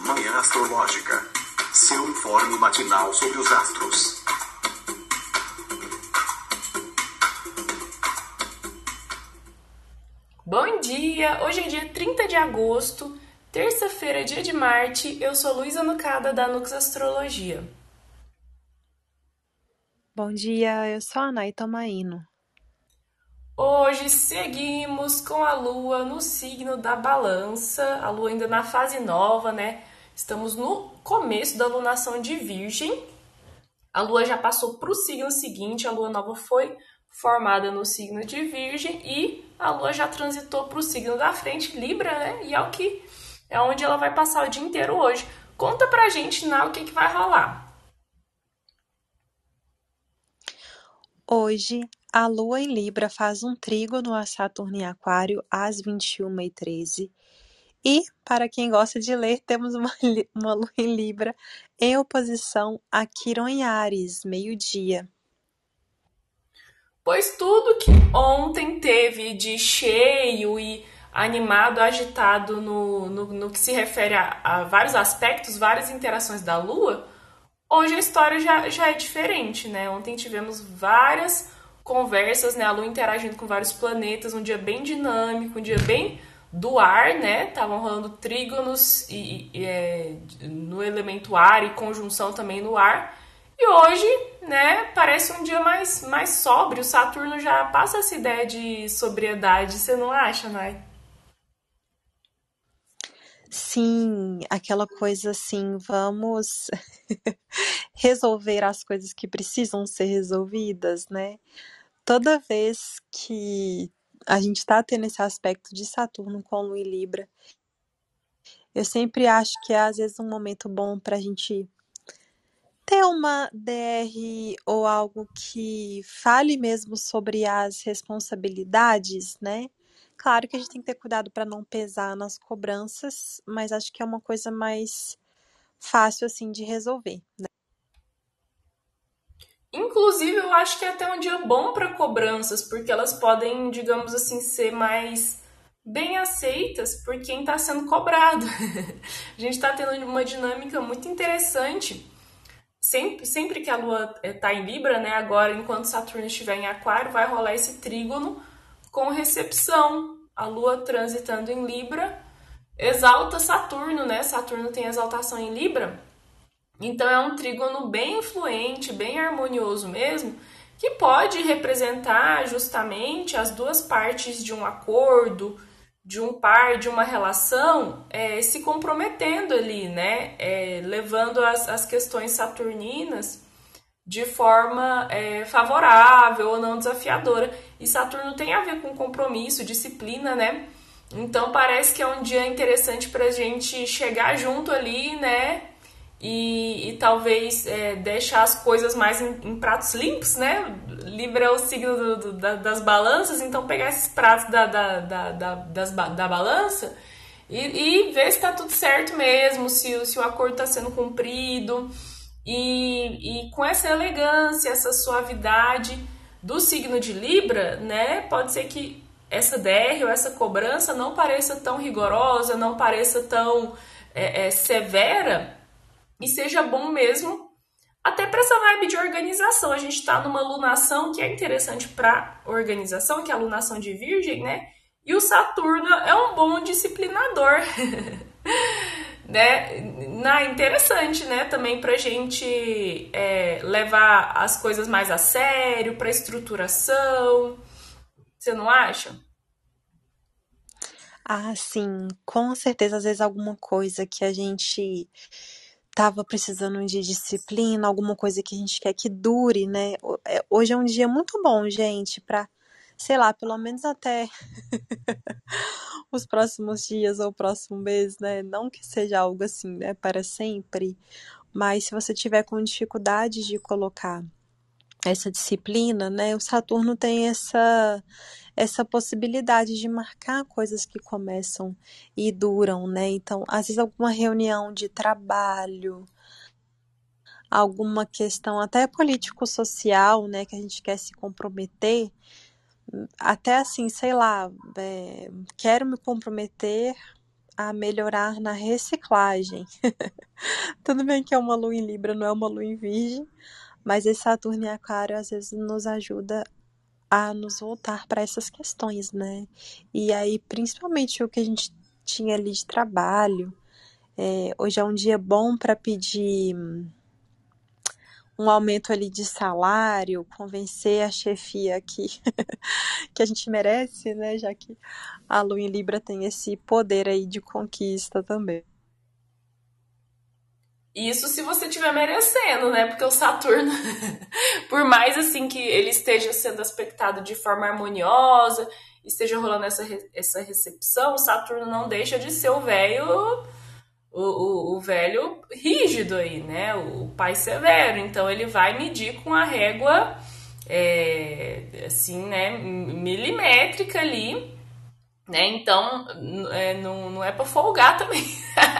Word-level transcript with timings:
Manhã 0.00 0.38
Astrológica. 0.38 1.22
Seu 1.72 2.08
informe 2.08 2.58
matinal 2.58 3.14
sobre 3.14 3.38
os 3.38 3.52
astros. 3.52 4.24
Bom 10.44 10.80
dia! 10.80 11.44
Hoje 11.44 11.60
é 11.60 11.68
dia 11.68 11.88
30 11.92 12.26
de 12.26 12.34
agosto, 12.34 13.16
terça-feira, 13.52 14.24
dia 14.24 14.42
de 14.42 14.52
Marte. 14.52 15.22
Eu 15.22 15.32
sou 15.36 15.58
Luísa 15.58 15.84
Nucada 15.84 16.32
da 16.32 16.48
Nux 16.48 16.72
Astrologia. 16.72 17.62
Bom 20.12 20.32
dia, 20.32 20.88
eu 20.88 21.00
sou 21.00 21.22
a 21.22 21.30
Nay 21.30 21.52
Tomaino. 21.52 22.26
Hoje 23.60 24.08
seguimos 24.08 25.20
com 25.20 25.44
a 25.44 25.52
Lua 25.52 26.04
no 26.04 26.20
signo 26.20 26.76
da 26.76 26.94
Balança, 26.94 27.98
a 28.00 28.08
Lua 28.08 28.28
ainda 28.28 28.46
na 28.46 28.62
fase 28.62 29.00
nova, 29.00 29.50
né? 29.50 29.82
Estamos 30.14 30.54
no 30.54 30.90
começo 31.02 31.58
da 31.58 31.66
lunação 31.66 32.22
de 32.22 32.36
Virgem. 32.36 33.04
A 33.92 34.00
Lua 34.00 34.24
já 34.24 34.38
passou 34.38 34.74
para 34.74 34.88
o 34.88 34.94
signo 34.94 35.28
seguinte, 35.32 35.88
a 35.88 35.90
Lua 35.90 36.08
nova 36.08 36.36
foi 36.36 36.78
formada 37.10 37.72
no 37.72 37.84
signo 37.84 38.24
de 38.24 38.44
Virgem 38.44 39.00
e 39.04 39.44
a 39.58 39.72
Lua 39.72 39.92
já 39.92 40.06
transitou 40.06 40.68
para 40.68 40.78
o 40.78 40.82
signo 40.82 41.18
da 41.18 41.32
frente, 41.32 41.76
Libra, 41.76 42.16
né? 42.16 42.44
E 42.44 42.54
é 42.54 42.60
o 42.60 42.70
que 42.70 43.04
é 43.50 43.60
onde 43.60 43.82
ela 43.82 43.96
vai 43.96 44.14
passar 44.14 44.46
o 44.46 44.50
dia 44.50 44.62
inteiro 44.62 44.94
hoje. 44.94 45.26
Conta 45.56 45.88
pra 45.88 46.08
gente, 46.10 46.46
Ná, 46.46 46.64
o 46.64 46.70
que, 46.70 46.84
que 46.84 46.92
vai 46.92 47.12
rolar. 47.12 47.76
Hoje, 51.28 51.80
a 52.12 52.26
Lua 52.26 52.60
em 52.60 52.72
Libra 52.72 53.08
faz 53.08 53.42
um 53.42 53.54
trígono 53.54 54.14
a 54.14 54.24
Saturno 54.24 54.76
em 54.76 54.86
Aquário 54.86 55.44
às 55.50 55.82
21h13. 55.82 57.10
E, 57.84 58.02
para 58.24 58.48
quem 58.48 58.70
gosta 58.70 58.98
de 58.98 59.14
ler, 59.14 59.40
temos 59.46 59.74
uma, 59.74 59.92
uma 60.34 60.54
Lua 60.54 60.70
em 60.76 60.94
Libra 60.94 61.34
em 61.80 61.96
oposição 61.96 62.80
a 62.90 63.06
Quiron 63.06 63.48
em 63.48 63.62
Ares, 63.62 64.24
meio-dia. 64.24 65.08
Pois 67.04 67.36
tudo 67.36 67.78
que 67.78 67.90
ontem 68.14 68.80
teve 68.80 69.34
de 69.34 69.58
cheio 69.58 70.58
e 70.58 70.84
animado, 71.12 71.78
agitado 71.78 72.60
no, 72.60 73.08
no, 73.08 73.24
no 73.32 73.50
que 73.50 73.58
se 73.58 73.72
refere 73.72 74.14
a, 74.14 74.40
a 74.44 74.64
vários 74.64 74.94
aspectos, 74.94 75.56
várias 75.56 75.90
interações 75.90 76.42
da 76.42 76.58
Lua, 76.58 77.08
Hoje 77.70 77.94
a 77.94 77.98
história 77.98 78.40
já, 78.40 78.66
já 78.70 78.88
é 78.88 78.94
diferente, 78.94 79.68
né? 79.68 79.90
Ontem 79.90 80.16
tivemos 80.16 80.58
várias 80.58 81.50
conversas, 81.88 82.54
né? 82.54 82.64
A 82.64 82.70
Lua 82.70 82.86
interagindo 82.86 83.34
com 83.34 83.46
vários 83.46 83.72
planetas, 83.72 84.34
um 84.34 84.42
dia 84.42 84.58
bem 84.58 84.82
dinâmico, 84.82 85.58
um 85.58 85.62
dia 85.62 85.78
bem 85.78 86.20
do 86.52 86.78
ar, 86.78 87.14
né? 87.14 87.48
Estavam 87.48 87.80
rolando 87.80 88.10
trígonos 88.10 89.08
e, 89.08 89.50
e 89.54 89.64
é, 89.64 90.16
no 90.42 90.82
elemento 90.82 91.34
ar 91.34 91.64
e 91.64 91.70
conjunção 91.70 92.32
também 92.32 92.60
no 92.60 92.76
ar. 92.76 93.18
E 93.58 93.66
hoje, 93.66 94.06
né, 94.42 94.84
parece 94.94 95.32
um 95.32 95.42
dia 95.42 95.60
mais, 95.60 96.02
mais 96.02 96.30
sóbrio. 96.30 96.84
Saturno 96.84 97.40
já 97.40 97.64
passa 97.64 97.98
essa 97.98 98.14
ideia 98.14 98.46
de 98.46 98.88
sobriedade, 98.88 99.72
você 99.72 99.96
não 99.96 100.12
acha, 100.12 100.48
Nai? 100.48 100.80
Sim, 103.50 104.40
aquela 104.50 104.86
coisa 104.86 105.30
assim, 105.30 105.78
vamos 105.78 106.70
resolver 107.94 108.62
as 108.62 108.84
coisas 108.84 109.12
que 109.12 109.26
precisam 109.26 109.86
ser 109.86 110.04
resolvidas, 110.04 111.08
né? 111.08 111.38
Toda 112.08 112.38
vez 112.38 113.02
que 113.10 113.92
a 114.26 114.40
gente 114.40 114.56
está 114.56 114.82
tendo 114.82 115.04
esse 115.04 115.20
aspecto 115.20 115.74
de 115.74 115.84
Saturno 115.84 116.42
com 116.42 116.62
Lua 116.62 116.80
e 116.80 116.82
Libra, 116.82 117.28
eu 118.74 118.82
sempre 118.82 119.26
acho 119.26 119.52
que 119.66 119.74
é 119.74 119.80
às 119.80 119.98
vezes 119.98 120.18
um 120.18 120.26
momento 120.26 120.70
bom 120.70 120.98
para 120.98 121.16
a 121.16 121.20
gente 121.20 121.68
ter 122.86 123.04
uma 123.04 123.50
DR 123.52 124.56
ou 124.64 124.86
algo 124.86 125.28
que 125.34 126.00
fale 126.02 126.56
mesmo 126.56 126.96
sobre 126.96 127.44
as 127.44 127.82
responsabilidades, 127.82 129.36
né? 129.38 129.68
Claro 130.16 130.48
que 130.48 130.56
a 130.56 130.58
gente 130.58 130.70
tem 130.70 130.80
que 130.80 130.86
ter 130.86 130.98
cuidado 130.98 131.30
para 131.30 131.44
não 131.44 131.62
pesar 131.62 132.16
nas 132.16 132.38
cobranças, 132.38 133.42
mas 133.44 133.70
acho 133.70 133.92
que 133.92 134.02
é 134.02 134.06
uma 134.06 134.18
coisa 134.18 134.50
mais 134.50 135.18
fácil 135.78 136.24
assim 136.24 136.50
de 136.50 136.64
resolver, 136.64 137.20
né? 137.38 137.47
Inclusive, 139.72 140.36
eu 140.36 140.52
acho 140.54 140.78
que 140.78 140.84
é 140.84 140.88
até 140.88 141.12
um 141.12 141.20
dia 141.20 141.38
bom 141.38 141.72
para 141.72 141.94
cobranças, 141.94 142.62
porque 142.62 142.90
elas 142.90 143.12
podem, 143.12 143.70
digamos 143.70 144.14
assim, 144.14 144.40
ser 144.40 144.72
mais 144.72 145.42
bem 145.84 146.18
aceitas 146.18 147.02
por 147.04 147.18
quem 147.20 147.40
está 147.40 147.58
sendo 147.58 147.86
cobrado. 147.86 148.46
a 149.36 149.40
gente 149.40 149.54
está 149.54 149.72
tendo 149.72 150.04
uma 150.06 150.24
dinâmica 150.24 150.80
muito 150.80 151.08
interessante. 151.08 152.10
Sempre, 152.80 153.26
sempre 153.26 153.60
que 153.60 153.70
a 153.70 153.76
Lua 153.76 154.14
está 154.22 154.52
em 154.54 154.64
Libra, 154.64 155.00
né? 155.00 155.10
Agora, 155.10 155.52
enquanto 155.52 155.86
Saturno 155.86 156.26
estiver 156.26 156.56
em 156.56 156.66
Aquário, 156.66 157.10
vai 157.10 157.26
rolar 157.26 157.54
esse 157.54 157.78
trígono 157.78 158.42
com 158.90 159.10
recepção. 159.10 160.16
A 160.34 160.46
Lua 160.46 160.78
transitando 160.78 161.50
em 161.50 161.66
Libra 161.66 162.22
exalta 162.78 163.40
Saturno, 163.40 164.06
né? 164.06 164.22
Saturno 164.22 164.70
tem 164.70 164.86
exaltação 164.86 165.38
em 165.38 165.52
Libra. 165.52 166.00
Então 166.80 167.08
é 167.08 167.18
um 167.18 167.36
trígono 167.36 167.88
bem 167.88 168.18
influente, 168.18 168.92
bem 168.92 169.18
harmonioso 169.18 169.88
mesmo, 169.88 170.34
que 170.78 170.90
pode 170.90 171.42
representar 171.42 172.46
justamente 172.46 173.36
as 173.36 173.50
duas 173.50 173.80
partes 173.80 174.42
de 174.44 174.54
um 174.54 174.64
acordo, 174.64 175.58
de 176.04 176.20
um 176.20 176.32
par, 176.32 176.78
de 176.78 176.88
uma 176.88 177.02
relação, 177.02 178.06
é, 178.08 178.40
se 178.40 178.60
comprometendo 178.60 179.52
ali, 179.52 179.88
né? 179.88 180.34
É, 180.38 180.80
levando 180.84 181.44
as, 181.44 181.68
as 181.68 181.84
questões 181.84 182.30
saturninas 182.30 183.42
de 184.06 184.24
forma 184.24 185.06
é, 185.10 185.44
favorável 185.44 186.48
ou 186.48 186.58
não 186.58 186.78
desafiadora. 186.78 187.52
E 187.78 187.86
Saturno 187.86 188.34
tem 188.34 188.54
a 188.54 188.62
ver 188.62 188.80
com 188.80 188.96
compromisso, 188.96 189.62
disciplina, 189.62 190.34
né? 190.34 190.66
Então 191.12 191.52
parece 191.52 191.94
que 191.94 192.02
é 192.02 192.06
um 192.06 192.22
dia 192.22 192.46
interessante 192.46 193.10
para 193.10 193.26
a 193.26 193.30
gente 193.30 193.86
chegar 193.86 194.36
junto 194.38 194.72
ali, 194.72 195.14
né? 195.16 195.62
E, 196.20 196.90
e 196.90 196.96
talvez 196.96 197.64
é, 197.66 197.94
deixar 197.94 198.42
as 198.42 198.56
coisas 198.56 198.94
mais 198.96 199.20
em, 199.20 199.38
em, 199.44 199.60
pratos 199.60 199.94
limpos, 199.94 200.34
né? 200.34 200.76
Libra 201.04 201.44
é 201.44 201.50
o 201.50 201.58
signo 201.58 201.96
do, 201.96 202.16
do, 202.16 202.32
da, 202.32 202.56
das 202.56 202.80
balanças, 202.80 203.40
então 203.40 203.68
pegar 203.68 203.88
esses 203.90 204.08
pratos 204.08 204.50
da, 204.50 204.66
da, 204.66 205.00
da, 205.00 205.32
da, 205.32 205.54
das, 205.54 205.92
da 205.92 206.26
balança 206.26 206.96
e, 207.48 208.08
e 208.08 208.12
ver 208.12 208.32
se 208.32 208.38
está 208.38 208.52
tudo 208.52 208.70
certo 208.70 209.16
mesmo, 209.16 209.70
se, 209.70 210.04
se 210.06 210.18
o 210.18 210.22
acordo 210.22 210.52
está 210.52 210.66
sendo 210.66 210.90
cumprido. 210.90 211.88
E, 212.44 213.46
e 213.46 213.50
com 213.50 213.64
essa 213.64 213.88
elegância, 213.88 214.70
essa 214.70 214.92
suavidade 214.92 215.98
do 216.42 216.58
signo 216.58 216.98
de 216.98 217.12
Libra, 217.12 217.76
né? 217.76 218.22
Pode 218.22 218.52
ser 218.52 218.64
que 218.64 219.04
essa 219.30 219.58
DR 219.58 220.02
ou 220.02 220.08
essa 220.08 220.32
cobrança 220.32 220.94
não 220.94 221.14
pareça 221.14 221.56
tão 221.56 221.76
rigorosa, 221.76 222.56
não 222.56 222.76
pareça 222.76 223.22
tão 223.22 223.74
é, 224.14 224.46
é, 224.46 224.50
severa 224.50 225.57
e 226.20 226.28
seja 226.28 226.62
bom 226.62 226.90
mesmo 226.90 227.48
até 228.02 228.26
para 228.26 228.40
essa 228.40 228.58
vibe 228.58 228.86
de 228.86 228.96
organização. 228.96 229.72
A 229.72 229.78
gente 229.78 229.96
está 229.96 230.20
numa 230.20 230.40
lunação 230.40 231.12
que 231.12 231.20
é 231.20 231.32
interessante 231.32 231.88
para 231.88 232.40
organização, 232.46 233.22
que 233.22 233.30
é 233.30 233.34
a 233.34 233.38
lunação 233.38 233.78
de 233.78 233.92
Virgem, 233.92 234.42
né? 234.42 234.68
E 235.04 235.14
o 235.14 235.20
Saturno 235.20 235.88
é 235.88 236.14
um 236.14 236.34
bom 236.34 236.60
disciplinador. 236.62 237.60
né? 239.28 239.80
Na, 240.08 240.44
interessante, 240.44 241.24
né? 241.24 241.44
Também 241.44 241.80
pra 241.80 241.96
gente 241.96 243.10
é, 243.12 243.60
levar 243.62 244.32
as 244.36 244.60
coisas 244.60 244.88
mais 244.88 245.10
a 245.10 245.18
sério, 245.18 245.96
pra 245.96 246.10
estruturação. 246.10 247.58
Você 248.38 248.52
não 248.54 248.68
acha? 248.68 249.14
Ah, 251.24 251.54
sim, 251.54 252.08
com 252.24 252.54
certeza, 252.54 252.96
às 252.96 253.04
vezes 253.04 253.20
alguma 253.20 253.54
coisa 253.60 254.06
que 254.06 254.24
a 254.24 254.32
gente 254.32 255.06
tava 255.98 256.24
precisando 256.24 256.86
de 256.86 257.00
disciplina, 257.00 257.88
alguma 257.88 258.14
coisa 258.14 258.40
que 258.40 258.54
a 258.54 258.58
gente 258.58 258.80
quer 258.80 258.92
que 258.92 259.08
dure, 259.08 259.66
né? 259.66 259.94
É, 260.24 260.44
hoje 260.48 260.72
é 260.72 260.76
um 260.76 260.84
dia 260.84 261.08
muito 261.08 261.42
bom, 261.42 261.68
gente, 261.68 262.20
para 262.20 262.48
sei 262.96 263.18
lá, 263.18 263.34
pelo 263.34 263.58
menos 263.58 263.84
até 263.84 264.28
os 266.12 266.24
próximos 266.24 266.86
dias 266.86 267.18
ou 267.18 267.30
o 267.30 267.34
próximo 267.34 267.78
mês, 267.78 268.16
né? 268.20 268.44
Não 268.44 268.70
que 268.70 268.86
seja 268.86 269.18
algo 269.18 269.42
assim, 269.42 269.76
né, 269.76 269.92
para 269.92 270.22
sempre, 270.22 270.96
mas 271.52 271.86
se 271.86 271.90
você 271.90 272.14
tiver 272.14 272.44
com 272.44 272.62
dificuldade 272.62 273.44
de 273.44 273.58
colocar 273.58 274.24
essa 275.08 275.30
disciplina, 275.30 276.10
né, 276.10 276.34
o 276.36 276.40
Saturno 276.40 276.96
tem 276.96 277.28
essa 277.28 278.02
essa 278.56 278.84
possibilidade 278.84 279.74
de 279.80 279.88
marcar 279.88 280.44
coisas 280.44 280.84
que 280.84 280.98
começam 280.98 281.76
e 282.16 282.32
duram, 282.32 282.88
né? 282.88 283.08
Então, 283.08 283.44
às 283.46 283.68
vezes 283.68 283.78
alguma 283.78 284.10
reunião 284.10 284.72
de 284.74 284.88
trabalho, 284.88 286.04
alguma 287.50 288.04
questão 288.04 288.60
até 288.60 288.86
político-social, 288.86 290.26
né, 290.26 290.44
que 290.44 290.56
a 290.56 290.60
gente 290.60 290.82
quer 290.82 290.98
se 290.98 291.12
comprometer, 291.12 292.10
até 293.18 293.58
assim, 293.58 293.88
sei 293.88 294.14
lá, 294.14 294.50
é, 294.76 295.30
quero 295.56 295.86
me 295.86 295.96
comprometer 295.96 296.94
a 297.56 297.72
melhorar 297.72 298.40
na 298.40 298.52
reciclagem. 298.52 299.64
Tudo 300.84 301.04
bem 301.04 301.22
que 301.22 301.34
é 301.34 301.38
uma 301.38 301.56
lua 301.56 301.74
em 301.74 301.84
Libra, 301.84 302.14
não 302.14 302.26
é 302.26 302.32
uma 302.32 302.48
lua 302.48 302.64
em 302.64 302.76
Virgem, 302.76 303.26
mas 303.88 304.04
esse 304.04 304.20
Saturno 304.20 304.66
em 304.66 304.68
Aquário 304.68 305.16
às 305.16 305.30
vezes 305.30 305.52
nos 305.52 305.86
ajuda 305.86 306.44
a 307.10 307.32
nos 307.32 307.60
voltar 307.60 308.06
para 308.06 308.20
essas 308.20 308.50
questões, 308.50 309.12
né? 309.12 309.48
E 309.94 310.12
aí, 310.12 310.38
principalmente 310.40 311.24
o 311.24 311.28
que 311.28 311.40
a 311.40 311.44
gente 311.44 311.72
tinha 312.04 312.34
ali 312.34 312.52
de 312.52 312.66
trabalho. 312.66 313.50
É, 314.14 314.50
hoje 314.58 314.78
é 314.78 314.84
um 314.84 314.92
dia 314.92 315.16
bom 315.16 315.56
para 315.56 315.74
pedir 315.74 316.54
um 318.38 318.50
aumento 318.50 318.92
ali 318.92 319.08
de 319.08 319.24
salário, 319.24 320.26
convencer 320.36 321.02
a 321.02 321.10
chefia 321.10 321.80
que, 321.80 322.08
que 323.14 323.22
a 323.22 323.26
gente 323.26 323.48
merece, 323.48 324.14
né? 324.14 324.36
Já 324.36 324.54
que 324.54 324.76
a 325.26 325.40
Lua 325.40 325.62
em 325.62 325.66
Libra 325.66 325.98
tem 325.98 326.26
esse 326.26 326.58
poder 326.58 327.08
aí 327.08 327.24
de 327.24 327.40
conquista 327.40 328.22
também. 328.22 328.62
Isso 330.98 331.28
se 331.28 331.42
você 331.42 331.66
estiver 331.66 331.92
merecendo, 331.92 332.70
né? 332.70 332.86
Porque 332.86 333.04
o 333.04 333.10
Saturno, 333.10 333.70
por 334.68 334.84
mais 334.84 335.16
assim 335.16 335.46
que 335.46 335.60
ele 335.60 335.90
esteja 335.90 336.32
sendo 336.32 336.60
aspectado 336.60 337.22
de 337.22 337.36
forma 337.36 337.66
harmoniosa, 337.66 338.68
esteja 339.04 339.38
rolando 339.38 339.64
essa, 339.64 339.86
essa 340.12 340.42
recepção, 340.42 341.14
o 341.14 341.18
Saturno 341.18 341.66
não 341.66 341.88
deixa 341.88 342.18
de 342.18 342.32
ser 342.32 342.50
o 342.50 342.60
velho 342.60 343.46
o, 344.10 344.22
o, 344.22 344.76
o, 344.76 344.80
velho 344.80 345.42
rígido 345.52 346.16
aí, 346.16 346.42
né? 346.42 346.74
O 346.74 347.08
pai 347.16 347.36
severo. 347.36 347.98
Então 347.98 348.28
ele 348.28 348.46
vai 348.46 348.76
medir 348.76 349.22
com 349.22 349.32
a 349.32 349.44
régua 349.44 350.16
é, 350.66 351.62
assim, 351.86 352.26
né? 352.26 352.58
Milimétrica 352.58 354.00
ali, 354.00 354.58
né? 355.28 355.46
Então 355.46 356.06
é, 356.50 356.74
não, 356.74 357.10
não 357.10 357.22
é 357.22 357.30
para 357.30 357.44
folgar 357.44 357.96
também. 357.96 358.24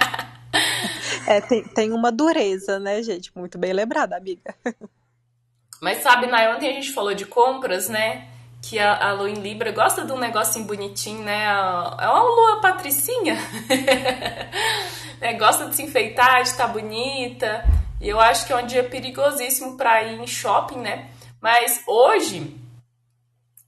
é, 1.26 1.40
tem, 1.40 1.64
tem 1.64 1.92
uma 1.92 2.10
dureza, 2.12 2.78
né, 2.78 3.02
gente? 3.02 3.30
Muito 3.34 3.58
bem 3.58 3.72
lembrada, 3.72 4.16
amiga. 4.16 4.54
Mas 5.80 6.02
sabe, 6.02 6.26
Nay, 6.26 6.54
ontem 6.54 6.70
a 6.70 6.72
gente 6.72 6.92
falou 6.92 7.14
de 7.14 7.26
compras, 7.26 7.88
né? 7.88 8.28
que 8.62 8.78
a, 8.78 9.08
a 9.08 9.12
lua 9.12 9.30
em 9.30 9.34
Libra 9.34 9.70
gosta 9.72 10.04
de 10.04 10.12
um 10.12 10.18
negocinho 10.18 10.64
bonitinho, 10.64 11.22
né? 11.22 11.44
É 11.44 12.08
uma 12.08 12.22
lua 12.22 12.60
patricinha. 12.60 13.36
né? 15.20 15.34
Gosta 15.34 15.66
de 15.66 15.76
se 15.76 15.82
enfeitar, 15.82 16.42
de 16.42 16.48
estar 16.48 16.66
bonita. 16.68 17.64
E 18.00 18.08
eu 18.08 18.20
acho 18.20 18.46
que 18.46 18.52
é 18.52 18.56
um 18.56 18.66
dia 18.66 18.84
perigosíssimo 18.84 19.76
para 19.76 20.02
ir 20.02 20.20
em 20.20 20.26
shopping, 20.26 20.78
né? 20.78 21.10
Mas 21.40 21.82
hoje, 21.86 22.56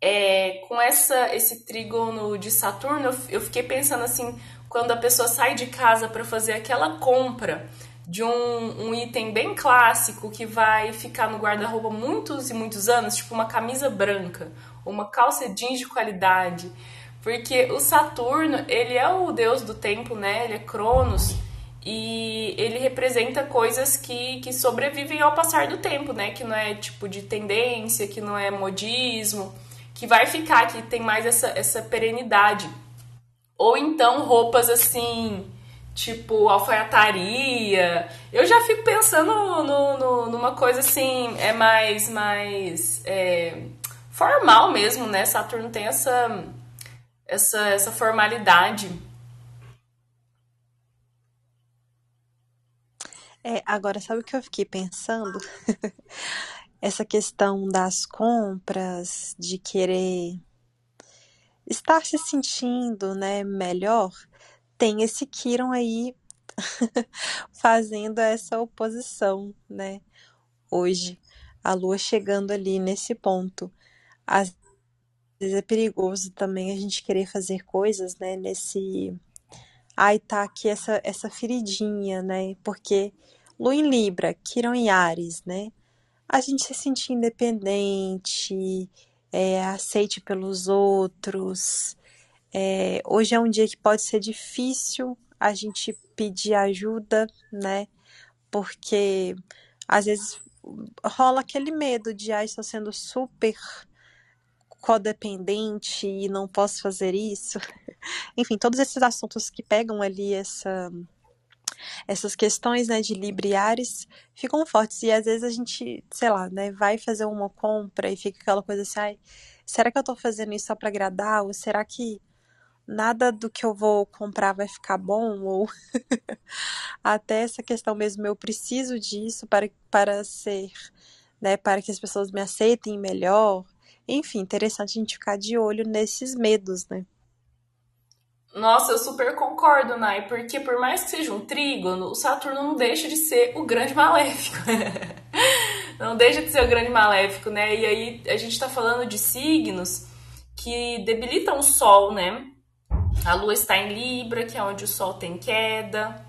é, 0.01 0.63
com 0.69 0.81
essa, 0.81 1.35
esse 1.35 1.65
trígono 1.65 2.37
de 2.37 2.51
Saturno, 2.51 3.11
eu, 3.11 3.17
eu 3.29 3.41
fiquei 3.41 3.63
pensando 3.63 4.03
assim, 4.03 4.39
quando 4.71 4.93
a 4.93 4.97
pessoa 4.97 5.27
sai 5.27 5.57
de 5.57 5.67
casa 5.67 6.09
para 6.09 6.25
fazer 6.25 6.53
aquela 6.53 6.99
compra 6.99 7.69
de 8.07 8.23
um, 8.23 8.89
um, 8.89 8.95
item 8.95 9.33
bem 9.33 9.55
clássico 9.55 10.31
que 10.31 10.47
vai 10.47 10.93
ficar 10.93 11.29
no 11.29 11.39
guarda-roupa 11.39 11.91
muitos 11.91 12.51
e 12.51 12.55
muitos 12.55 12.89
anos, 12.89 13.17
tipo 13.17 13.35
uma 13.35 13.47
camisa 13.47 13.91
branca, 13.91 14.51
uma 14.87 15.11
calça 15.11 15.49
jeans 15.49 15.81
de 15.81 15.87
qualidade. 15.87 16.71
Porque 17.21 17.71
o 17.73 17.81
Saturno, 17.81 18.65
ele 18.69 18.97
é 18.97 19.09
o 19.09 19.31
deus 19.33 19.63
do 19.63 19.75
tempo, 19.75 20.15
né? 20.15 20.45
Ele 20.45 20.55
é 20.55 20.59
Cronos 20.61 21.35
e 21.85 22.55
ele 22.57 22.79
representa 22.79 23.43
coisas 23.43 23.97
que, 23.97 24.41
que 24.41 24.53
sobrevivem 24.53 25.21
ao 25.21 25.35
passar 25.35 25.67
do 25.67 25.79
tempo, 25.79 26.13
né? 26.13 26.31
Que 26.31 26.45
não 26.45 26.55
é 26.55 26.75
tipo 26.75 27.09
de 27.09 27.23
tendência, 27.23 28.07
que 28.07 28.21
não 28.21 28.39
é 28.39 28.51
modismo, 28.51 29.53
que 29.95 30.07
vai 30.07 30.27
ficar, 30.27 30.67
que 30.69 30.81
tem 30.83 31.01
mais 31.01 31.27
essa, 31.27 31.49
essa 31.49 31.83
perenidade. 31.83 32.71
Ou 33.61 33.77
então 33.77 34.25
roupas 34.25 34.71
assim, 34.71 35.47
tipo 35.95 36.49
alfaiataria. 36.49 38.09
Eu 38.33 38.47
já 38.47 38.59
fico 38.63 38.83
pensando 38.83 39.63
no, 39.63 39.99
no, 39.99 40.31
numa 40.31 40.55
coisa 40.55 40.81
assim, 40.81 41.37
é 41.39 41.53
mais, 41.53 42.09
mais 42.09 43.03
é, 43.05 43.67
formal 44.11 44.73
mesmo, 44.73 45.07
né? 45.07 45.27
Saturno 45.27 45.69
tem 45.69 45.85
essa, 45.85 46.43
essa, 47.27 47.69
essa 47.69 47.93
formalidade. 47.93 48.91
É, 53.45 53.63
agora, 53.67 54.01
sabe 54.01 54.21
o 54.21 54.25
que 54.25 54.35
eu 54.35 54.43
fiquei 54.43 54.65
pensando? 54.65 55.39
essa 56.81 57.05
questão 57.05 57.69
das 57.69 58.07
compras, 58.07 59.37
de 59.39 59.59
querer 59.59 60.41
estar 61.71 62.05
se 62.05 62.19
sentindo, 62.19 63.15
né, 63.15 63.45
melhor, 63.45 64.13
tem 64.77 65.03
esse 65.03 65.25
Kiron 65.27 65.73
aí 65.73 66.15
fazendo 67.53 68.19
essa 68.19 68.61
oposição, 68.61 69.55
né? 69.69 70.01
Hoje, 70.71 71.21
a 71.63 71.75
lua 71.75 71.99
chegando 71.99 72.51
ali 72.51 72.79
nesse 72.79 73.15
ponto 73.15 73.73
às 74.27 74.55
vezes 75.41 75.57
é 75.57 75.63
perigoso 75.63 76.31
também 76.33 76.73
a 76.73 76.77
gente 76.77 77.05
querer 77.05 77.27
fazer 77.27 77.65
coisas, 77.65 78.17
né, 78.19 78.37
nesse 78.37 79.15
ai 79.97 80.19
tá 80.19 80.43
aqui 80.45 80.69
essa 80.69 81.01
essa 81.05 81.31
feridinha, 81.31 82.23
né? 82.23 82.57
Porque 82.65 83.13
Lua 83.59 83.75
em 83.75 83.89
Libra, 83.91 84.33
Quirão 84.33 84.75
em 84.75 84.89
Ares, 84.89 85.45
né? 85.45 85.71
A 86.29 86.41
gente 86.41 86.65
se 86.65 86.75
sentir 86.75 87.13
independente, 87.13 88.89
é, 89.33 89.65
aceite 89.65 90.21
pelos 90.21 90.69
outros. 90.69 91.97
É, 92.53 93.01
hoje 93.07 93.35
é 93.35 93.41
um 93.41 93.49
dia 93.49 93.67
que 93.67 93.77
pode 93.77 94.03
ser 94.03 94.21
difícil 94.21 95.17
a 95.39 95.55
gente 95.55 95.97
pedir 96.17 96.55
ajuda, 96.55 97.27
né? 97.53 97.87
Porque 98.51 99.35
às 99.87 100.05
vezes 100.05 100.41
rola 101.05 101.41
aquele 101.41 101.71
medo 101.71 102.13
de, 102.13 102.33
ah, 102.33 102.45
estou 102.45 102.63
sendo 102.63 102.93
super 102.93 103.55
codependente 104.81 106.07
e 106.07 106.29
não 106.29 106.49
posso 106.49 106.83
fazer 106.83 107.15
isso. 107.15 107.59
Enfim, 108.37 108.59
todos 108.59 108.79
esses 108.79 109.03
assuntos 109.03 109.51
que 109.51 109.63
pegam 109.63 110.03
ali 110.03 110.33
essa 110.35 110.91
essas 112.07 112.35
questões 112.37 112.89
né, 112.89 113.01
de 113.01 113.15
libriares 113.15 114.07
ficam 114.35 114.65
fortes. 114.67 115.03
E 115.03 115.11
às 115.13 115.25
vezes 115.25 115.45
a 115.45 115.51
gente, 115.51 116.05
sei 116.11 116.31
lá, 116.31 116.49
né, 116.51 116.73
vai 116.73 116.99
fazer 116.99 117.25
uma 117.25 117.49
compra 117.51 118.11
e 118.11 118.17
fica 118.17 118.41
aquela 118.41 118.63
coisa 118.63 118.83
assim, 118.83 119.01
ai, 119.01 119.19
será 119.65 119.91
que 119.91 119.99
eu 119.99 120.03
tô 120.05 120.17
fazendo 120.17 120.53
isso 120.53 120.67
só 120.67 120.75
para 120.75 120.89
agradar? 120.89 121.45
Ou 121.45 121.53
será 121.55 121.85
que 121.85 122.21
nada 122.87 123.31
do 123.31 123.49
que 123.51 123.65
eu 123.65 123.75
vou 123.75 124.07
comprar 124.07 124.53
vai 124.53 124.69
ficar 124.69 124.99
bom? 124.99 125.41
Ou 125.45 125.69
até 127.03 127.43
essa 127.43 127.63
questão 127.63 127.95
mesmo 127.95 128.27
eu 128.27 128.37
preciso 128.37 128.99
disso 128.99 129.47
para 129.47 129.71
para 129.91 130.25
ser, 130.25 130.71
né, 131.41 131.57
para 131.57 131.83
que 131.83 131.91
as 131.91 131.99
pessoas 132.01 132.31
me 132.31 132.41
aceitem 132.41 132.99
melhor. 132.99 133.65
Enfim, 134.09 134.41
interessante 134.41 134.99
a 134.99 135.01
gente 135.01 135.15
ficar 135.15 135.37
de 135.39 135.57
olho 135.59 135.85
nesses 135.87 136.35
medos, 136.35 136.87
né? 136.89 137.07
Nossa, 138.55 138.93
eu 138.93 138.99
super 138.99 139.37
concordo, 139.37 139.97
Nai, 139.97 140.27
porque 140.27 140.59
por 140.59 140.79
mais 140.81 141.05
que 141.05 141.11
seja 141.11 141.33
um 141.33 141.41
trígono, 141.41 142.07
o 142.07 142.15
Saturno 142.15 142.63
não 142.63 142.75
deixa 142.75 143.09
de 143.09 143.17
ser 143.17 143.53
o 143.57 143.65
grande 143.65 143.95
maléfico. 143.95 144.59
não 145.99 146.17
deixa 146.17 146.43
de 146.43 146.51
ser 146.51 146.65
o 146.65 146.69
grande 146.69 146.91
maléfico, 146.91 147.49
né? 147.49 147.77
E 147.77 147.87
aí 147.87 148.23
a 148.27 148.37
gente 148.37 148.59
tá 148.59 148.69
falando 148.69 149.07
de 149.07 149.19
signos 149.19 150.07
que 150.57 151.05
debilitam 151.05 151.59
o 151.59 151.63
Sol, 151.63 152.13
né? 152.13 152.45
A 153.25 153.35
Lua 153.35 153.53
está 153.53 153.77
em 153.77 153.93
Libra, 153.93 154.45
que 154.45 154.59
é 154.59 154.63
onde 154.63 154.85
o 154.85 154.89
Sol 154.89 155.15
tem 155.15 155.39
queda. 155.39 156.25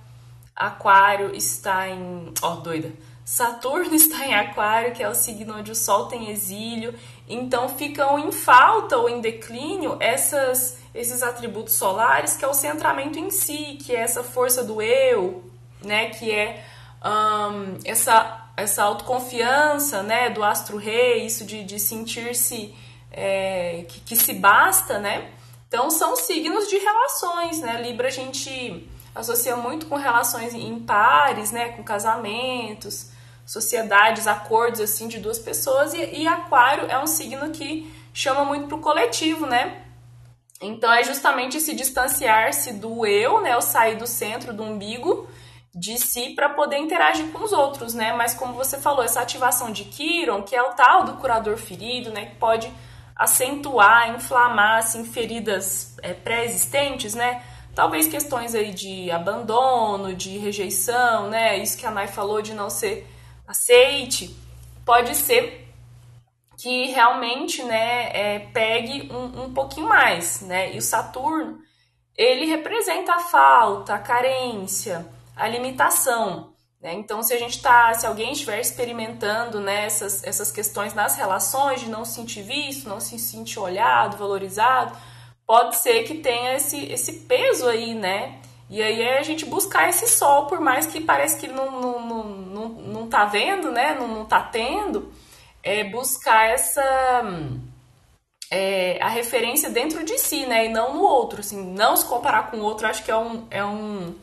Aquário 0.55 1.35
está 1.35 1.89
em. 1.89 2.33
Ó, 2.41 2.53
oh, 2.53 2.55
doida. 2.57 2.91
Saturno 3.25 3.95
está 3.95 4.25
em 4.25 4.33
Aquário, 4.33 4.93
que 4.93 5.01
é 5.01 5.09
o 5.09 5.15
signo 5.15 5.57
onde 5.57 5.71
o 5.71 5.75
Sol 5.75 6.07
tem 6.07 6.29
exílio. 6.29 6.93
Então 7.33 7.69
ficam 7.69 8.19
em 8.19 8.29
falta 8.29 8.97
ou 8.97 9.07
em 9.07 9.21
declínio 9.21 9.95
essas, 10.01 10.77
esses 10.93 11.23
atributos 11.23 11.75
solares, 11.75 12.35
que 12.35 12.43
é 12.43 12.47
o 12.47 12.53
centramento 12.53 13.17
em 13.17 13.29
si, 13.29 13.77
que 13.81 13.95
é 13.95 14.01
essa 14.01 14.21
força 14.21 14.63
do 14.65 14.81
eu, 14.81 15.49
né? 15.81 16.09
Que 16.09 16.29
é 16.29 16.61
um, 17.03 17.77
essa, 17.85 18.49
essa 18.57 18.83
autoconfiança 18.83 20.03
né? 20.03 20.29
do 20.29 20.43
astro-rei, 20.43 21.25
isso 21.25 21.45
de, 21.45 21.63
de 21.63 21.79
sentir-se 21.79 22.75
é, 23.09 23.85
que, 23.87 24.01
que 24.01 24.15
se 24.17 24.33
basta, 24.33 24.99
né? 24.99 25.31
Então 25.69 25.89
são 25.89 26.17
signos 26.17 26.67
de 26.67 26.77
relações, 26.77 27.61
né? 27.61 27.81
Libra 27.81 28.09
a 28.09 28.11
gente 28.11 28.89
associa 29.15 29.55
muito 29.55 29.85
com 29.85 29.95
relações 29.95 30.53
em 30.53 30.79
pares, 30.81 31.49
né? 31.49 31.69
Com 31.69 31.83
casamentos 31.83 33.10
sociedades, 33.45 34.27
acordos 34.27 34.79
assim 34.79 35.07
de 35.07 35.19
duas 35.19 35.39
pessoas 35.39 35.93
e, 35.93 36.21
e 36.21 36.27
Aquário 36.27 36.87
é 36.89 36.97
um 36.99 37.07
signo 37.07 37.49
que 37.49 37.91
chama 38.13 38.45
muito 38.45 38.67
para 38.67 38.77
o 38.77 38.81
coletivo, 38.81 39.45
né? 39.45 39.83
Então 40.61 40.93
é 40.93 41.03
justamente 41.03 41.59
se 41.59 41.73
distanciar-se 41.75 42.73
do 42.73 43.05
eu, 43.05 43.41
né? 43.41 43.57
O 43.57 43.61
sair 43.61 43.95
do 43.95 44.05
centro, 44.05 44.53
do 44.53 44.63
umbigo 44.63 45.27
de 45.73 45.97
si 45.97 46.31
para 46.35 46.49
poder 46.49 46.77
interagir 46.77 47.31
com 47.31 47.43
os 47.43 47.53
outros, 47.53 47.93
né? 47.93 48.13
Mas 48.13 48.33
como 48.33 48.53
você 48.53 48.77
falou, 48.77 49.03
essa 49.03 49.21
ativação 49.21 49.71
de 49.71 49.85
Kiron, 49.85 50.43
que 50.43 50.55
é 50.55 50.61
o 50.61 50.73
tal 50.73 51.05
do 51.05 51.13
curador 51.13 51.57
ferido, 51.57 52.11
né? 52.11 52.25
Que 52.25 52.35
pode 52.35 52.71
acentuar, 53.15 54.09
inflamar 54.09 54.79
assim, 54.79 55.05
feridas 55.05 55.95
é, 56.01 56.13
pré-existentes, 56.13 57.15
né? 57.15 57.41
Talvez 57.73 58.07
questões 58.07 58.53
aí 58.53 58.73
de 58.73 59.09
abandono, 59.09 60.13
de 60.13 60.37
rejeição, 60.37 61.29
né? 61.29 61.57
Isso 61.57 61.77
que 61.77 61.85
a 61.85 61.91
Nai 61.91 62.07
falou 62.07 62.41
de 62.41 62.53
não 62.53 62.69
ser 62.69 63.07
aceite, 63.51 64.35
pode 64.85 65.15
ser 65.15 65.67
que 66.57 66.87
realmente, 66.87 67.63
né, 67.63 68.09
é, 68.13 68.39
pegue 68.53 69.11
um, 69.11 69.45
um 69.45 69.53
pouquinho 69.53 69.89
mais, 69.89 70.41
né? 70.41 70.73
E 70.75 70.77
o 70.77 70.81
Saturno, 70.81 71.59
ele 72.15 72.45
representa 72.45 73.13
a 73.13 73.19
falta, 73.19 73.95
a 73.95 73.99
carência, 73.99 75.07
a 75.35 75.47
limitação. 75.47 76.53
Né? 76.79 76.93
Então, 76.93 77.23
se 77.23 77.33
a 77.33 77.39
gente 77.39 77.61
tá, 77.61 77.93
se 77.93 78.05
alguém 78.05 78.33
estiver 78.33 78.59
experimentando 78.59 79.59
né, 79.59 79.85
essas, 79.85 80.23
essas 80.23 80.51
questões 80.51 80.93
nas 80.93 81.15
relações, 81.15 81.81
de 81.81 81.89
não 81.89 82.05
se 82.05 82.13
sentir 82.13 82.43
visto, 82.43 82.89
não 82.89 82.99
se 82.99 83.17
sentir 83.17 83.59
olhado, 83.59 84.17
valorizado, 84.17 84.95
pode 85.45 85.75
ser 85.77 86.03
que 86.03 86.15
tenha 86.15 86.55
esse, 86.55 86.85
esse 86.91 87.13
peso 87.13 87.67
aí, 87.67 87.93
né? 87.95 88.39
E 88.71 88.81
aí 88.81 89.01
é 89.01 89.19
a 89.19 89.21
gente 89.21 89.45
buscar 89.45 89.89
esse 89.89 90.07
sol, 90.07 90.45
por 90.45 90.61
mais 90.61 90.87
que 90.87 91.01
parece 91.01 91.37
que 91.37 91.45
não, 91.45 91.69
não, 91.69 91.99
não, 91.99 92.23
não, 92.23 92.69
não 92.69 93.09
tá 93.09 93.25
vendo, 93.25 93.69
né? 93.69 93.93
Não, 93.99 94.07
não 94.07 94.23
tá 94.23 94.41
tendo, 94.41 95.11
é 95.61 95.83
buscar 95.83 96.49
essa. 96.49 96.81
É, 98.49 98.97
a 99.01 99.09
referência 99.09 99.69
dentro 99.69 100.05
de 100.05 100.17
si, 100.17 100.45
né? 100.45 100.67
E 100.67 100.69
não 100.69 100.95
no 100.95 101.03
outro. 101.03 101.41
Assim, 101.41 101.73
não 101.73 101.97
se 101.97 102.05
comparar 102.05 102.49
com 102.49 102.57
o 102.57 102.63
outro, 102.63 102.87
acho 102.87 103.03
que 103.03 103.11
é 103.11 103.17
um. 103.17 103.45
É 103.51 103.63
um 103.63 104.15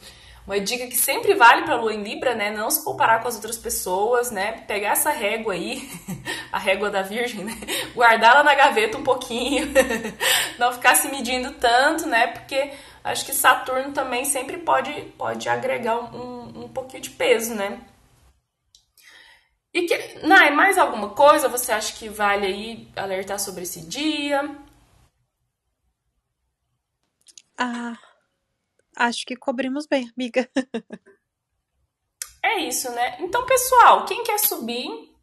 uma 0.47 0.59
dica 0.59 0.87
que 0.87 0.97
sempre 0.97 1.35
vale 1.35 1.65
para 1.65 1.77
lua 1.77 1.93
em 1.93 2.03
Libra, 2.03 2.35
né? 2.35 2.51
Não 2.51 2.71
se 2.71 2.83
comparar 2.83 3.21
com 3.21 3.29
as 3.29 3.35
outras 3.35 3.59
pessoas, 3.59 4.31
né? 4.31 4.53
Pegar 4.67 4.93
essa 4.93 5.11
régua 5.11 5.53
aí, 5.53 5.87
a 6.51 6.59
régua 6.59 6.89
da 6.89 7.03
Virgem, 7.03 7.45
né? 7.45 7.53
Guardá-la 7.95 8.43
na 8.43 8.55
gaveta 8.55 8.97
um 8.97 9.03
pouquinho, 9.03 9.69
não 10.59 10.73
ficar 10.73 10.95
se 10.95 11.07
medindo 11.09 11.53
tanto, 11.53 12.07
né? 12.07 12.29
Porque 12.29 12.71
acho 13.05 13.25
que 13.25 13.33
Saturno 13.33 13.93
também 13.93 14.25
sempre 14.25 14.59
pode, 14.59 14.93
pode 15.17 15.49
agregar 15.49 15.99
um, 16.15 16.65
um 16.65 16.69
pouquinho 16.69 17.03
de 17.03 17.11
peso, 17.11 17.55
né? 17.55 17.81
E 19.73 19.87
que, 19.87 20.27
Nai, 20.27 20.51
mais 20.51 20.79
alguma 20.79 21.11
coisa 21.11 21.49
você 21.49 21.73
acha 21.73 21.95
que 21.97 22.09
vale 22.09 22.47
aí 22.47 22.89
alertar 22.97 23.39
sobre 23.39 23.63
esse 23.63 23.83
dia? 23.87 24.57
Ah, 27.57 27.99
Acho 28.99 29.25
que 29.25 29.37
cobrimos 29.37 29.87
bem, 29.87 30.11
amiga. 30.17 30.51
é 32.43 32.59
isso, 32.59 32.91
né? 32.91 33.17
Então, 33.21 33.47
pessoal, 33.47 34.05
quem 34.07 34.25
quer 34.25 34.41
subir, 34.41 35.15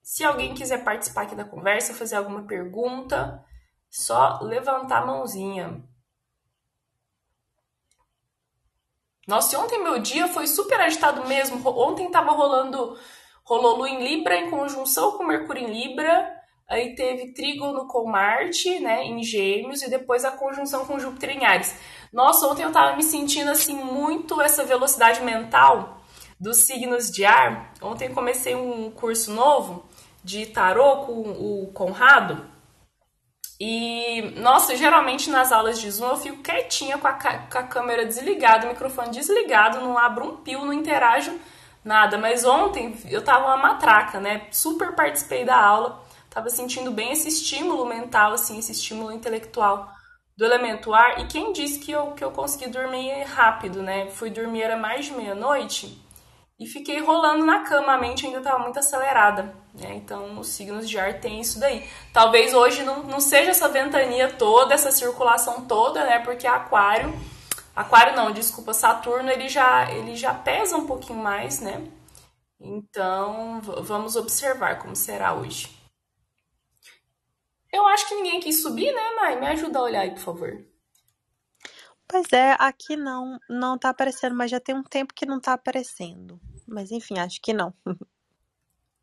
se 0.00 0.22
alguém 0.22 0.54
quiser 0.54 0.84
participar 0.84 1.22
aqui 1.22 1.34
da 1.34 1.44
conversa, 1.44 1.92
fazer 1.94 2.14
alguma 2.14 2.46
pergunta, 2.46 3.44
só 3.90 4.38
levantar 4.40 5.02
a 5.02 5.06
mãozinha. 5.06 5.82
Nossa, 9.26 9.58
ontem 9.58 9.82
meu 9.82 9.98
dia 9.98 10.28
foi 10.28 10.46
super 10.46 10.80
agitado 10.80 11.26
mesmo. 11.26 11.60
Ontem 11.66 12.10
tava 12.10 12.32
rolando, 12.32 12.96
rolou 13.44 13.86
em 13.86 14.02
Libra 14.02 14.36
em 14.36 14.50
conjunção 14.50 15.12
com 15.12 15.24
Mercúrio 15.24 15.62
em 15.62 15.72
Libra. 15.72 16.32
Aí 16.68 16.94
teve 16.94 17.32
trígono 17.34 17.86
com 17.86 18.10
Marte, 18.10 18.80
né, 18.80 19.04
em 19.04 19.22
Gêmeos, 19.22 19.82
e 19.82 19.90
depois 19.90 20.24
a 20.24 20.30
conjunção 20.30 20.86
com 20.86 20.98
Júpiter 20.98 21.30
em 21.30 21.44
Ares. 21.44 21.76
Nossa, 22.10 22.46
ontem 22.46 22.62
eu 22.62 22.72
tava 22.72 22.96
me 22.96 23.02
sentindo 23.02 23.50
assim 23.50 23.74
muito 23.74 24.40
essa 24.40 24.64
velocidade 24.64 25.22
mental 25.22 25.98
dos 26.40 26.64
signos 26.64 27.10
de 27.10 27.24
ar. 27.24 27.72
Ontem 27.82 28.12
comecei 28.14 28.54
um 28.54 28.90
curso 28.90 29.30
novo 29.30 29.84
de 30.22 30.46
tarô 30.46 31.04
com 31.04 31.12
o 31.12 31.70
Conrado. 31.74 32.53
E, 33.60 34.34
nossa, 34.40 34.76
geralmente 34.76 35.30
nas 35.30 35.52
aulas 35.52 35.80
de 35.80 35.90
Zoom 35.90 36.08
eu 36.08 36.16
fico 36.16 36.42
quietinha 36.42 36.98
com 36.98 37.06
a, 37.06 37.12
com 37.12 37.58
a 37.58 37.62
câmera 37.62 38.04
desligada, 38.04 38.66
o 38.66 38.70
microfone 38.70 39.10
desligado, 39.10 39.80
não 39.80 39.96
abro 39.96 40.26
um 40.26 40.36
pio, 40.38 40.64
não 40.64 40.72
interajo 40.72 41.32
nada. 41.84 42.18
Mas 42.18 42.44
ontem 42.44 42.96
eu 43.08 43.22
tava 43.22 43.46
uma 43.46 43.56
matraca, 43.56 44.18
né? 44.18 44.48
Super 44.50 44.94
participei 44.94 45.44
da 45.44 45.56
aula, 45.56 46.02
tava 46.28 46.50
sentindo 46.50 46.90
bem 46.90 47.12
esse 47.12 47.28
estímulo 47.28 47.86
mental, 47.86 48.32
assim, 48.32 48.58
esse 48.58 48.72
estímulo 48.72 49.12
intelectual 49.12 49.88
do 50.36 50.44
elemento 50.44 50.92
ar. 50.92 51.20
E 51.20 51.26
quem 51.26 51.52
disse 51.52 51.78
que 51.78 51.92
eu, 51.92 52.12
que 52.12 52.24
eu 52.24 52.32
consegui 52.32 52.68
dormir 52.68 53.22
rápido, 53.24 53.82
né? 53.82 54.10
Fui 54.10 54.30
dormir 54.30 54.62
era 54.62 54.76
mais 54.76 55.06
de 55.06 55.12
meia-noite 55.12 56.02
e 56.58 56.66
fiquei 56.66 57.00
rolando 57.00 57.44
na 57.44 57.60
cama, 57.60 57.94
a 57.94 57.98
mente 57.98 58.26
ainda 58.26 58.38
estava 58.38 58.58
muito 58.58 58.78
acelerada. 58.78 59.63
Né? 59.74 59.94
Então, 59.96 60.38
os 60.38 60.48
signos 60.48 60.88
de 60.88 60.98
ar 60.98 61.20
têm 61.20 61.40
isso 61.40 61.58
daí. 61.58 61.88
Talvez 62.12 62.54
hoje 62.54 62.84
não, 62.84 63.02
não 63.02 63.20
seja 63.20 63.50
essa 63.50 63.68
ventania 63.68 64.32
toda, 64.32 64.72
essa 64.72 64.92
circulação 64.92 65.66
toda, 65.66 66.04
né? 66.04 66.20
Porque 66.20 66.46
Aquário. 66.46 67.12
Aquário 67.74 68.14
não, 68.14 68.30
desculpa, 68.30 68.72
Saturno 68.72 69.30
ele 69.30 69.48
já, 69.48 69.90
ele 69.90 70.14
já 70.14 70.32
pesa 70.32 70.76
um 70.76 70.86
pouquinho 70.86 71.18
mais, 71.18 71.60
né? 71.60 71.84
Então, 72.60 73.60
vamos 73.82 74.14
observar 74.14 74.78
como 74.78 74.94
será 74.94 75.34
hoje. 75.34 75.68
Eu 77.72 77.84
acho 77.88 78.08
que 78.08 78.14
ninguém 78.14 78.38
quis 78.38 78.62
subir, 78.62 78.92
né, 78.92 79.10
Nai? 79.16 79.40
Me 79.40 79.48
ajuda 79.48 79.80
a 79.80 79.82
olhar 79.82 80.00
aí, 80.02 80.10
por 80.12 80.20
favor. 80.20 80.64
Pois 82.06 82.32
é, 82.32 82.54
aqui 82.60 82.96
não, 82.96 83.40
não 83.50 83.76
tá 83.76 83.88
aparecendo, 83.88 84.36
mas 84.36 84.50
já 84.50 84.60
tem 84.60 84.76
um 84.76 84.84
tempo 84.84 85.12
que 85.12 85.26
não 85.26 85.40
tá 85.40 85.54
aparecendo. 85.54 86.40
Mas 86.66 86.92
enfim, 86.92 87.18
acho 87.18 87.40
que 87.42 87.52
não. 87.52 87.74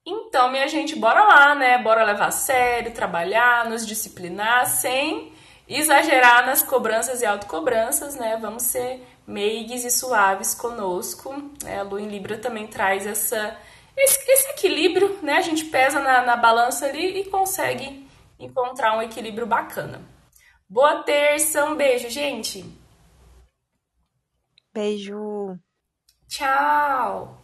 Então, 0.05 0.50
minha 0.50 0.67
gente, 0.67 0.96
bora 0.96 1.24
lá, 1.24 1.55
né? 1.55 1.77
Bora 1.77 2.03
levar 2.03 2.27
a 2.27 2.31
sério, 2.31 2.93
trabalhar, 2.93 3.70
nos 3.70 3.86
disciplinar, 3.86 4.65
sem 4.65 5.31
exagerar 5.67 6.46
nas 6.46 6.63
cobranças 6.63 7.22
e 7.22 7.25
autocobranças, 7.25 8.15
né? 8.15 8.38
Vamos 8.38 8.63
ser 8.63 9.05
meigues 9.27 9.86
e 9.86 9.91
suaves 9.91 10.55
conosco. 10.55 11.31
Né? 11.63 11.79
A 11.79 11.84
Lua 11.84 12.01
em 12.01 12.08
Libra 12.08 12.38
também 12.38 12.67
traz 12.67 13.05
essa, 13.05 13.58
esse, 13.96 14.31
esse 14.31 14.50
equilíbrio, 14.50 15.20
né? 15.22 15.34
A 15.34 15.41
gente 15.41 15.65
pesa 15.65 16.00
na, 16.00 16.24
na 16.24 16.36
balança 16.36 16.88
ali 16.88 17.22
e 17.22 17.29
consegue 17.29 18.08
encontrar 18.39 18.98
um 18.98 19.01
equilíbrio 19.01 19.46
bacana. 19.46 20.01
Boa 20.67 21.03
terça, 21.03 21.65
um 21.65 21.75
beijo, 21.75 22.10
gente. 22.10 22.65
Beijo. 24.74 25.60
Tchau. 26.27 27.40